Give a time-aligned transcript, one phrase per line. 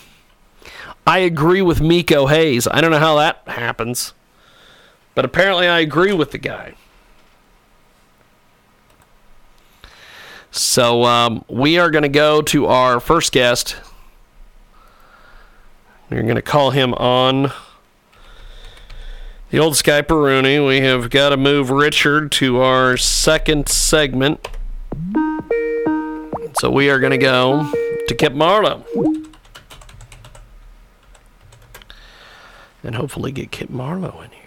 [1.07, 2.67] I agree with Miko Hayes.
[2.71, 4.15] I don't know how that happens,
[5.15, 6.75] but apparently I agree with the guy.
[10.53, 13.77] So um, we are going to go to our first guest.
[16.09, 17.53] We're going to call him on
[19.51, 20.61] The old Skype Rooney.
[20.61, 24.47] We have got to move Richard to our second segment.
[26.61, 27.73] So we are going to go
[28.13, 28.85] to Kip Marlowe.
[32.85, 34.41] And hopefully get Kip Marlowe in here.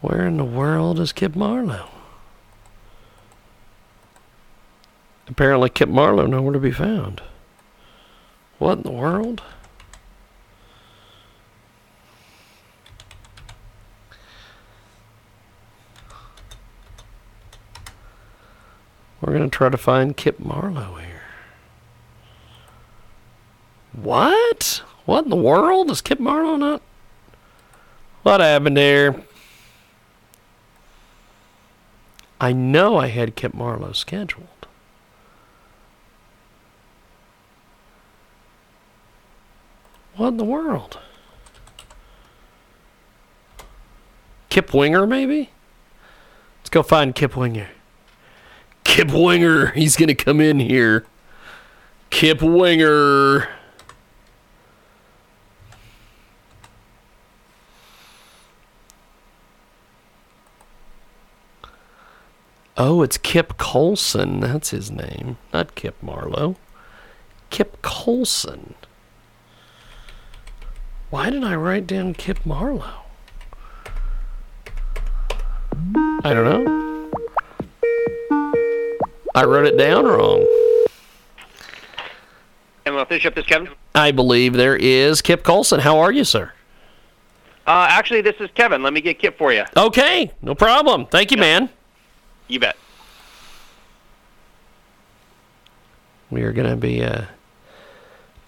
[0.00, 1.88] Where in the world is Kip Marlowe?
[5.28, 7.22] Apparently, Kip Marlowe nowhere to be found.
[8.58, 9.42] What in the world?
[19.20, 21.22] We're going to try to find Kip Marlowe here.
[23.92, 24.82] What?
[25.04, 25.90] What in the world?
[25.90, 26.82] Is Kip Marlowe not?
[28.22, 29.22] What happened there?
[32.40, 34.46] I know I had Kip Marlowe scheduled.
[40.16, 40.98] What in the world?
[44.48, 45.50] Kip Winger, maybe?
[46.60, 47.68] Let's go find Kip Winger.
[49.00, 51.06] Kip Winger, he's going to come in here.
[52.10, 53.48] Kip Winger.
[62.76, 64.42] Oh, it's Kip Kolson.
[64.42, 65.38] That's his name.
[65.50, 66.56] Not Kip Marlowe.
[67.48, 68.74] Kip Kolson.
[71.08, 72.84] Why did I write down Kip Marlowe?
[76.22, 76.79] I don't know.
[79.34, 80.46] I wrote it down wrong.
[82.86, 83.68] And we'll finish up this, Kevin.
[83.94, 85.80] I believe there is Kip Kolson.
[85.80, 86.52] How are you, sir?
[87.66, 88.82] Uh, actually, this is Kevin.
[88.82, 89.64] Let me get Kip for you.
[89.76, 91.06] Okay, no problem.
[91.06, 91.68] Thank you, man.
[92.48, 92.76] You bet.
[96.30, 97.24] We are going to be uh,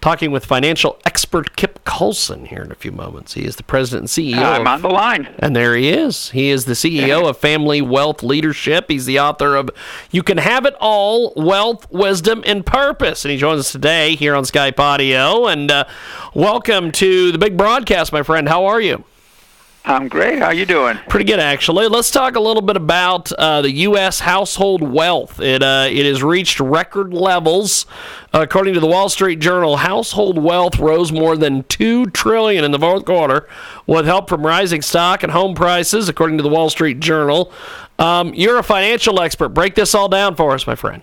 [0.03, 3.35] talking with financial expert Kip Kolson here in a few moments.
[3.35, 4.43] He is the president and CEO.
[4.43, 5.33] I'm of- on the line.
[5.39, 6.31] And there he is.
[6.31, 8.87] He is the CEO of Family Wealth Leadership.
[8.89, 9.69] He's the author of
[10.11, 13.23] You Can Have It All Wealth, Wisdom, and Purpose.
[13.23, 15.47] And he joins us today here on Skype Audio.
[15.47, 15.85] And uh,
[16.33, 18.49] welcome to the big broadcast, my friend.
[18.49, 19.05] How are you?
[19.85, 20.39] I'm great.
[20.39, 20.97] How you doing?
[21.09, 21.87] Pretty good, actually.
[21.87, 24.21] Let's talk a little bit about uh, the U.S.
[24.21, 25.41] household wealth.
[25.41, 27.85] It uh, it has reached record levels,
[28.31, 29.75] according to the Wall Street Journal.
[29.77, 33.49] Household wealth rose more than two trillion in the fourth quarter,
[33.85, 37.51] with help from rising stock and home prices, according to the Wall Street Journal.
[37.99, 39.49] Um, you're a financial expert.
[39.49, 41.01] Break this all down for us, my friend.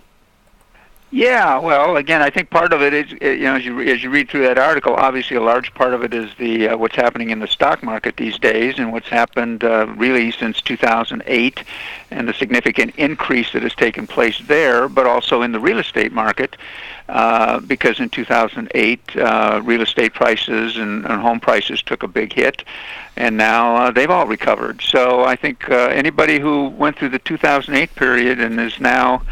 [1.13, 4.01] Yeah, well, again, I think part of it is, uh, you know, as you as
[4.01, 6.95] you read through that article, obviously a large part of it is the uh, what's
[6.95, 11.65] happening in the stock market these days, and what's happened uh, really since 2008,
[12.13, 16.13] and the significant increase that has taken place there, but also in the real estate
[16.13, 16.57] market,
[17.09, 22.33] uh, because in 2008 uh, real estate prices and, and home prices took a big
[22.33, 22.63] hit,
[23.17, 24.81] and now uh, they've all recovered.
[24.81, 29.23] So I think anybody who went through the 2008 period and is now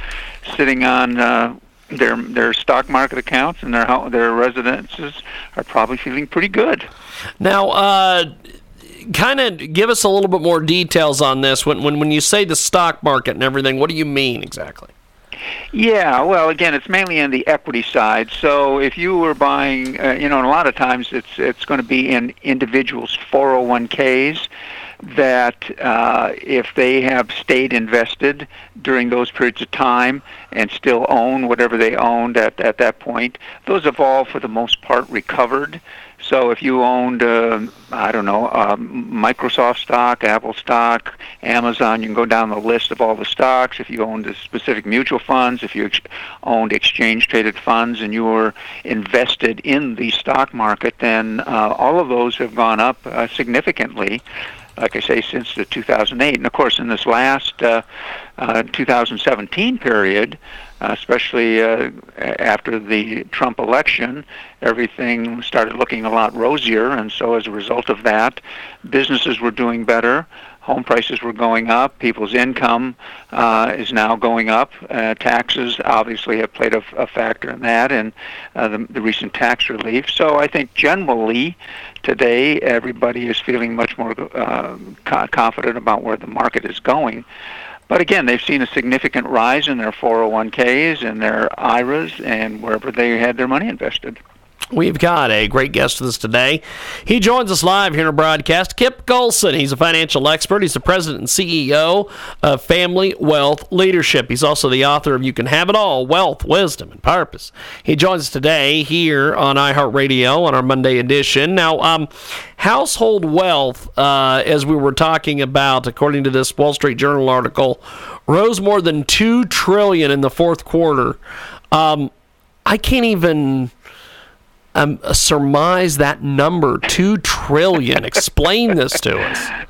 [0.56, 1.60] sitting on
[1.90, 5.23] their their stock market accounts and their their residences
[5.56, 6.88] are probably feeling pretty good.
[7.40, 8.35] Now, uh,
[9.12, 11.64] kind of give us a little bit more details on this.
[11.64, 14.90] When, when when you say the stock market and everything, what do you mean exactly?
[15.73, 18.31] Yeah, well, again, it's mainly in the equity side.
[18.31, 21.64] So if you were buying, uh, you know, and a lot of times it's it's
[21.64, 24.49] going to be in individuals' 401ks
[25.02, 28.48] that uh, if they have stayed invested
[28.82, 33.38] during those periods of time and still own whatever they owned at, at that point,
[33.67, 35.81] those have all, for the most part, recovered.
[36.20, 37.60] So if you owned, uh,
[37.93, 42.90] I don't know, uh, Microsoft stock, Apple stock, Amazon, you can go down the list
[42.90, 43.78] of all the stocks.
[43.78, 46.00] If you owned the specific mutual funds, if you ex-
[46.43, 48.52] owned exchange-traded funds, and you were
[48.84, 54.20] invested in the stock market, then uh, all of those have gone up uh, significantly.
[54.81, 57.82] Like I say, since the 2008, and of course, in this last uh,
[58.39, 60.39] uh, 2017 period,
[60.81, 64.25] uh, especially uh, after the Trump election,
[64.63, 68.41] everything started looking a lot rosier, and so as a result of that,
[68.89, 70.27] businesses were doing better.
[70.69, 71.98] Home prices were going up.
[71.98, 72.94] People's income
[73.32, 74.70] uh, is now going up.
[74.91, 78.13] Uh, taxes obviously have played a, a factor in that, and
[78.55, 80.10] uh, the, the recent tax relief.
[80.10, 81.56] So I think generally
[82.03, 87.25] today everybody is feeling much more uh, confident about where the market is going.
[87.89, 92.93] But again, they've seen a significant rise in their 401ks and their IRAs and wherever
[92.93, 94.19] they had their money invested.
[94.70, 96.60] We've got a great guest with us today.
[97.06, 98.77] He joins us live here in our broadcast.
[98.77, 99.58] Kip Kolson.
[99.58, 100.60] He's a financial expert.
[100.60, 102.10] He's the president and CEO
[102.43, 104.29] of Family Wealth Leadership.
[104.29, 107.51] He's also the author of You Can Have It All Wealth, Wisdom, and Purpose.
[107.82, 111.55] He joins us today here on iHeartRadio on our Monday edition.
[111.55, 112.06] Now, um,
[112.58, 117.81] household wealth, uh, as we were talking about, according to this Wall Street Journal article,
[118.27, 121.19] rose more than 2 trillion in the fourth quarter.
[121.72, 122.10] Um,
[122.67, 123.70] I can't even
[124.79, 128.05] um, surmise that number two trillion.
[128.05, 129.67] Explain this to us.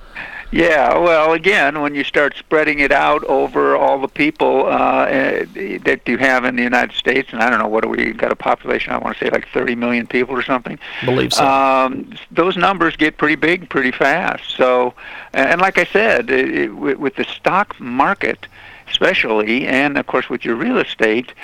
[0.50, 5.78] Yeah, well, again, when you start spreading it out over all the people uh, eh,
[5.84, 8.32] that you have in the United States, and I don't know what do we got
[8.32, 8.94] a population?
[8.94, 10.78] I want to say like 30 million people or something.
[11.04, 11.46] Believe so.
[11.46, 14.56] Um, those numbers get pretty big pretty fast.
[14.56, 14.94] So,
[15.34, 18.46] and like I said, it, it, with the stock market,
[18.88, 21.34] especially, and of course with your real estate,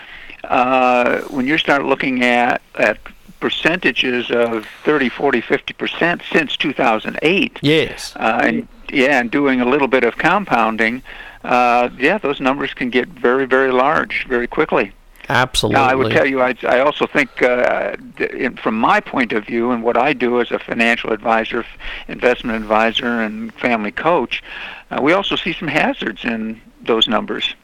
[0.45, 2.99] uh, when you start looking at at
[3.45, 7.59] percentages of 30, 40, 50 percent since 2008.
[7.61, 8.17] Yes.
[8.17, 11.03] Uh, and yeah, and doing a little bit of compounding,
[11.43, 14.93] uh, yeah, those numbers can get very, very large very quickly.
[15.29, 15.79] Absolutely.
[15.79, 19.45] Now, I would tell you, I, I also think, uh, in, from my point of
[19.45, 21.67] view, and what I do as a financial advisor,
[22.09, 24.43] investment advisor, and family coach,
[24.91, 27.55] uh, we also see some hazards in those numbers.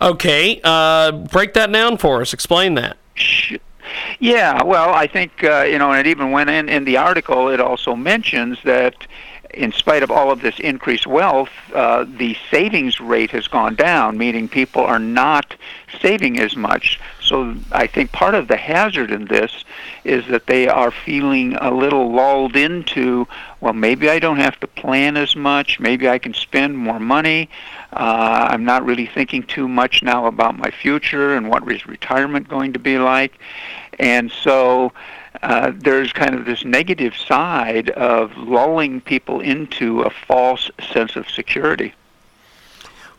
[0.00, 2.32] Okay, uh, break that down for us.
[2.32, 2.96] Explain that.
[4.18, 7.48] Yeah, well, I think uh, you know, and it even went in in the article.
[7.48, 9.06] It also mentions that
[9.54, 14.16] in spite of all of this increased wealth, uh, the savings rate has gone down,
[14.16, 15.54] meaning people are not
[16.00, 16.98] saving as much.
[17.32, 19.64] So I think part of the hazard in this
[20.04, 23.26] is that they are feeling a little lulled into,
[23.62, 27.48] well, maybe I don't have to plan as much, maybe I can spend more money.
[27.90, 32.50] Uh, I'm not really thinking too much now about my future and what is retirement
[32.50, 33.32] going to be like.
[33.98, 34.92] And so
[35.42, 41.30] uh, there's kind of this negative side of lulling people into a false sense of
[41.30, 41.94] security.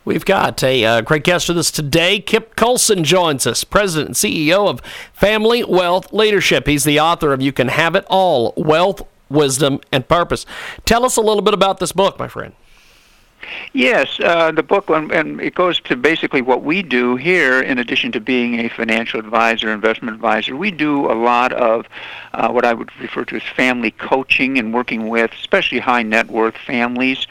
[0.04, 2.20] We've got a uh, great guest with us today.
[2.20, 4.80] Kip Kolson joins us, President and CEO of
[5.14, 6.66] Family Wealth Leadership.
[6.66, 10.44] He's the author of You Can Have It All Wealth, Wisdom, and Purpose.
[10.84, 12.52] Tell us a little bit about this book, my friend.
[13.72, 17.60] Yes, uh, the book, and it goes to basically what we do here.
[17.60, 21.86] In addition to being a financial advisor, investment advisor, we do a lot of
[22.32, 26.28] uh, what I would refer to as family coaching and working with, especially high net
[26.28, 27.26] worth families,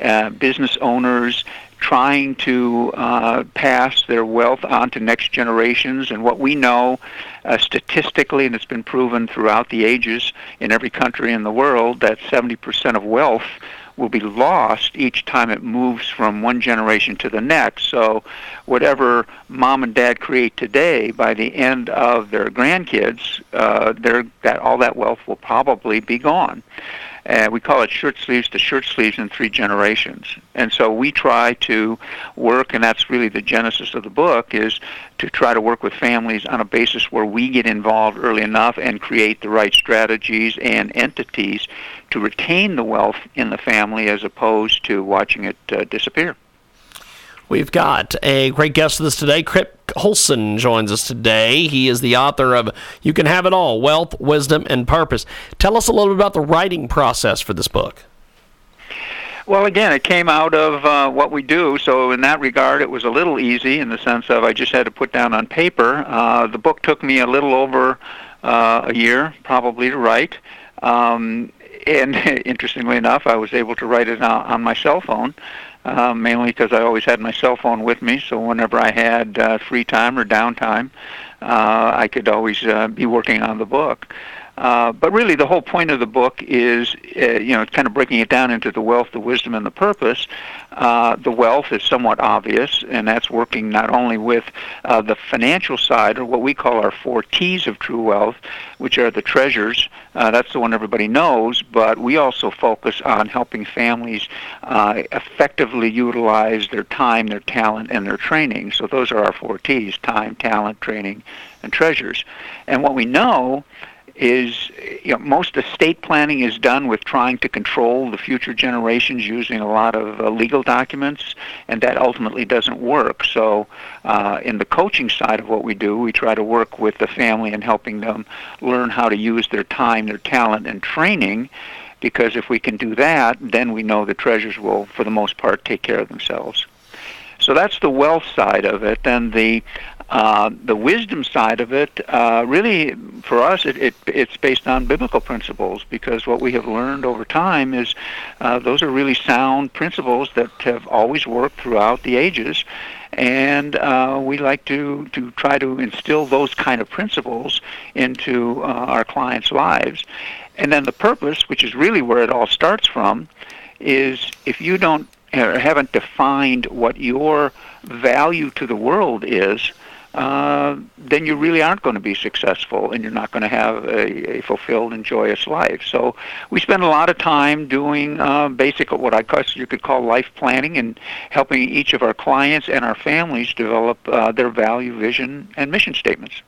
[0.00, 1.44] uh, business owners,
[1.78, 6.10] trying to uh, pass their wealth on to next generations.
[6.10, 6.98] And what we know
[7.44, 12.00] uh, statistically, and it's been proven throughout the ages in every country in the world,
[12.00, 13.44] that 70% of wealth
[13.96, 17.88] will be lost each time it moves from one generation to the next.
[17.88, 18.24] So,
[18.66, 23.92] whatever mom and dad create today, by the end of their grandkids, uh,
[24.42, 26.62] that all that wealth will probably be gone.
[27.26, 30.26] And we call it shirt sleeves to shirt sleeves in three generations.
[30.54, 31.98] And so we try to
[32.36, 34.78] work, and that's really the genesis of the book, is
[35.18, 38.76] to try to work with families on a basis where we get involved early enough
[38.78, 41.66] and create the right strategies and entities
[42.10, 46.36] to retain the wealth in the family as opposed to watching it uh, disappear.
[47.48, 49.42] We've got a great guest with us today.
[49.42, 51.66] Kip Kolson joins us today.
[51.66, 52.70] He is the author of
[53.02, 55.24] You Can Have It All Wealth, Wisdom, and Purpose.
[55.58, 58.04] Tell us a little bit about the writing process for this book.
[59.46, 62.90] Well, again, it came out of uh, what we do, so in that regard, it
[62.90, 65.46] was a little easy in the sense of I just had to put down on
[65.46, 66.04] paper.
[66.06, 67.98] Uh, the book took me a little over
[68.42, 70.38] uh, a year, probably, to write.
[70.82, 71.52] Um,
[71.86, 75.34] and interestingly enough, I was able to write it on, on my cell phone
[75.84, 78.18] uh, mainly because I always had my cell phone with me.
[78.20, 80.90] So whenever I had uh, free time or downtime,
[81.42, 84.14] uh, I could always uh, be working on the book.
[84.56, 87.94] Uh, but really, the whole point of the book is, uh, you know, kind of
[87.94, 90.28] breaking it down into the wealth, the wisdom, and the purpose.
[90.72, 94.44] Uh, the wealth is somewhat obvious, and that's working not only with
[94.84, 98.36] uh, the financial side, or what we call our four T's of true wealth,
[98.78, 99.88] which are the treasures.
[100.14, 104.28] Uh, that's the one everybody knows, but we also focus on helping families
[104.62, 108.70] effectively utilize their time, their talent, and their training.
[108.70, 111.22] So those are our four T's time, talent, training,
[111.62, 112.24] and treasures.
[112.66, 113.64] And what we know
[114.14, 114.70] is
[115.02, 119.60] you know, most estate planning is done with trying to control the future generations using
[119.60, 121.34] a lot of uh, legal documents,
[121.68, 123.24] and that ultimately doesn't work.
[123.24, 123.66] So,
[124.04, 127.06] uh, in the coaching side of what we do, we try to work with the
[127.06, 128.24] family and helping them
[128.60, 131.50] learn how to use their time, their talent, and training.
[132.00, 135.36] Because if we can do that, then we know the treasures will, for the most
[135.36, 136.66] part, take care of themselves.
[137.40, 139.02] So that's the wealth side of it.
[139.02, 139.62] Then the
[140.14, 144.86] Uh, the wisdom side of it, uh, really, for us, it, it, it's based on
[144.86, 147.96] biblical principles because what we have learned over time is
[148.40, 152.64] uh, those are really sound principles that have always worked throughout the ages.
[153.12, 157.60] And uh, we like to, to try to instill those kind of principles
[157.96, 160.04] into uh, our clients' lives.
[160.56, 163.28] And then the purpose, which is really where it all starts from,
[163.80, 167.52] is if you don't or haven't defined what your
[167.82, 169.72] value to the world is,
[170.14, 173.84] uh, then you really aren't going to be successful and you're not going to have
[173.84, 175.82] a, a, fulfilled and joyous life.
[175.82, 176.14] So
[176.50, 180.02] we spend a lot of time doing uh, basic, what I guess you could call
[180.02, 180.98] life planning and
[181.30, 185.94] helping each of our clients and our families develop uh, their value, vision, and mission
[185.94, 186.42] statements.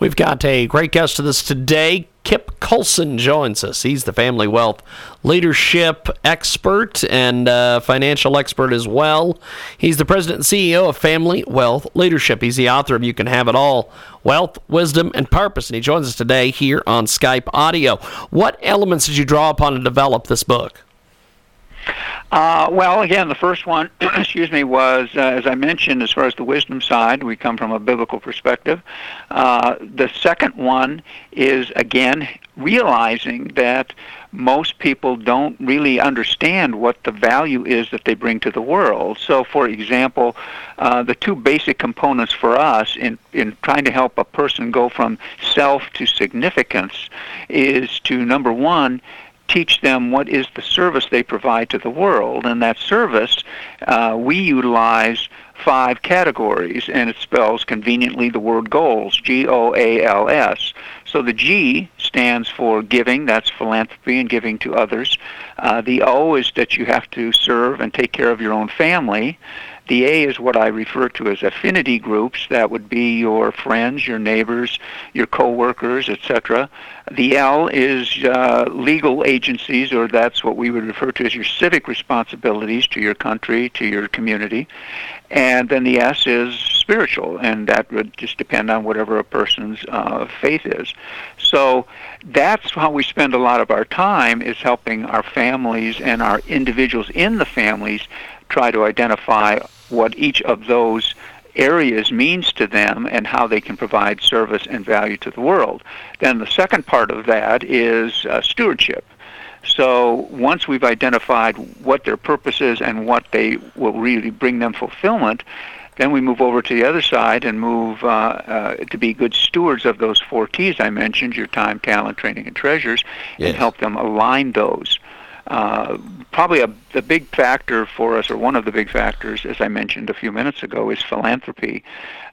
[0.00, 2.08] We've got a great guest to this today.
[2.22, 3.82] Kip Kolson joins us.
[3.82, 4.80] He's the family wealth
[5.24, 9.40] leadership expert and uh, financial expert as well.
[9.76, 12.42] He's the president and CEO of Family Wealth Leadership.
[12.42, 13.90] He's the author of You Can Have It All
[14.22, 15.68] Wealth, Wisdom, and Purpose.
[15.68, 17.96] And he joins us today here on Skype Audio.
[18.30, 20.84] What elements did you draw upon to develop this book?
[22.30, 26.24] Uh, well, again, the first one, excuse me, was uh, as I mentioned, as far
[26.24, 28.82] as the wisdom side, we come from a biblical perspective.
[29.30, 33.94] Uh, the second one is again realizing that
[34.32, 39.16] most people don't really understand what the value is that they bring to the world.
[39.18, 40.36] So, for example,
[40.76, 44.90] uh, the two basic components for us in, in trying to help a person go
[44.90, 45.18] from
[45.54, 47.08] self to significance
[47.48, 49.00] is to number one,
[49.48, 52.46] teach them what is the service they provide to the world.
[52.46, 53.42] And that service,
[53.86, 55.28] uh, we utilize
[55.64, 60.72] five categories, and it spells conveniently the word goals, G O A L S.
[61.04, 65.18] So the G stands for giving, that's philanthropy and giving to others.
[65.58, 68.68] Uh, the O is that you have to serve and take care of your own
[68.68, 69.38] family.
[69.88, 72.46] The A is what I refer to as affinity groups.
[72.50, 74.78] That would be your friends, your neighbors,
[75.14, 76.68] your coworkers, etc.
[77.10, 81.44] The L is uh, legal agencies, or that's what we would refer to as your
[81.44, 84.68] civic responsibilities to your country, to your community.
[85.30, 89.78] And then the S is spiritual, and that would just depend on whatever a person's
[89.88, 90.92] uh, faith is.
[91.38, 91.86] So
[92.24, 96.40] that's how we spend a lot of our time is helping our families and our
[96.48, 98.02] individuals in the families
[98.48, 101.14] try to identify what each of those
[101.56, 105.82] areas means to them and how they can provide service and value to the world.
[106.20, 109.04] Then the second part of that is uh, stewardship.
[109.64, 114.72] So once we've identified what their purpose is and what they will really bring them
[114.72, 115.42] fulfillment,
[115.96, 119.34] then we move over to the other side and move uh, uh, to be good
[119.34, 123.04] stewards of those four T's I mentioned your time, talent, training, and treasures
[123.36, 123.48] yes.
[123.48, 125.00] and help them align those.
[125.48, 125.96] Uh,
[126.30, 129.68] probably a the big factor for us, or one of the big factors, as I
[129.68, 131.82] mentioned a few minutes ago, is philanthropy,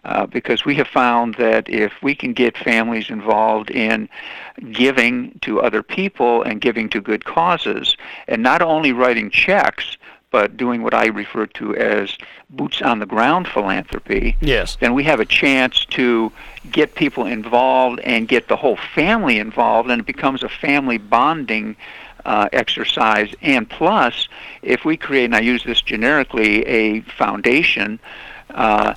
[0.03, 4.09] uh, because we have found that if we can get families involved in
[4.71, 7.95] giving to other people and giving to good causes,
[8.27, 9.97] and not only writing checks,
[10.29, 12.17] but doing what I refer to as
[12.49, 14.75] boots on the ground philanthropy, yes.
[14.81, 16.33] then we have a chance to
[16.69, 21.77] get people involved and get the whole family involved, and it becomes a family bonding
[22.25, 23.33] uh, exercise.
[23.41, 24.27] And plus,
[24.61, 27.99] if we create, and I use this generically, a foundation,
[28.49, 28.95] uh,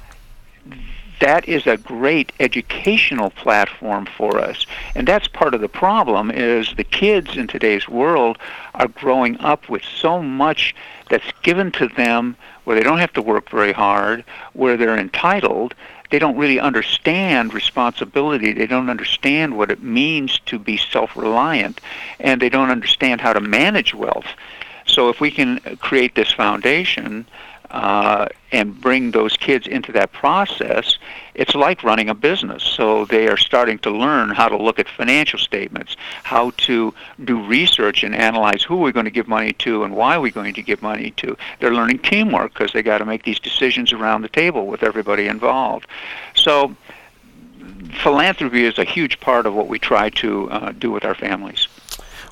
[1.21, 4.67] that is a great educational platform for us.
[4.95, 8.39] And that's part of the problem is the kids in today's world
[8.75, 10.75] are growing up with so much
[11.11, 15.75] that's given to them where they don't have to work very hard, where they're entitled,
[16.11, 18.53] they don't really understand responsibility.
[18.53, 21.81] They don't understand what it means to be self-reliant,
[22.19, 24.27] and they don't understand how to manage wealth.
[24.87, 27.27] So if we can create this foundation
[27.71, 30.99] uh, and bring those kids into that process,
[31.35, 32.63] it's like running a business.
[32.63, 37.43] So they are starting to learn how to look at financial statements, how to do
[37.45, 40.63] research and analyze who we're going to give money to and why we're going to
[40.63, 41.37] give money to.
[41.61, 45.27] They're learning teamwork because they got to make these decisions around the table with everybody
[45.27, 45.87] involved.
[46.35, 46.75] So
[48.03, 51.69] philanthropy is a huge part of what we try to uh, do with our families.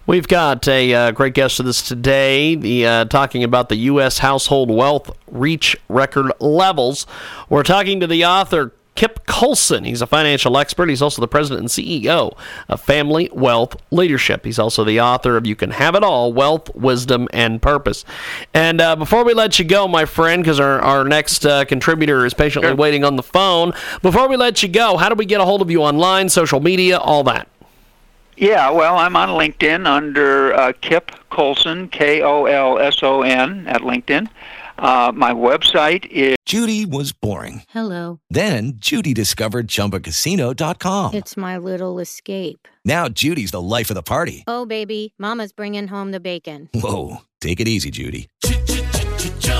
[0.06, 4.18] We've got a uh, great guest with us today, the, uh, talking about the U.S.
[4.18, 7.08] household wealth reach record levels.
[7.48, 9.84] We're talking to the author, Kip Kolson.
[9.84, 10.90] He's a financial expert.
[10.90, 12.38] He's also the president and CEO
[12.68, 14.44] of Family Wealth Leadership.
[14.44, 18.04] He's also the author of You Can Have It All Wealth, Wisdom, and Purpose.
[18.54, 22.24] And uh, before we let you go, my friend, because our, our next uh, contributor
[22.24, 22.76] is patiently sure.
[22.76, 25.62] waiting on the phone, before we let you go, how do we get a hold
[25.62, 27.48] of you online, social media, all that?
[28.36, 33.66] Yeah, well, I'm on LinkedIn under uh, Kip Kolson, K O L S O N,
[33.66, 34.28] at LinkedIn.
[34.78, 36.36] Uh, my website is.
[36.44, 37.62] Judy was boring.
[37.70, 38.20] Hello.
[38.28, 41.14] Then Judy discovered ChumbaCasino.com.
[41.14, 42.68] It's my little escape.
[42.84, 44.44] Now Judy's the life of the party.
[44.46, 46.68] Oh, baby, Mama's bringing home the bacon.
[46.74, 48.28] Whoa, take it easy, Judy.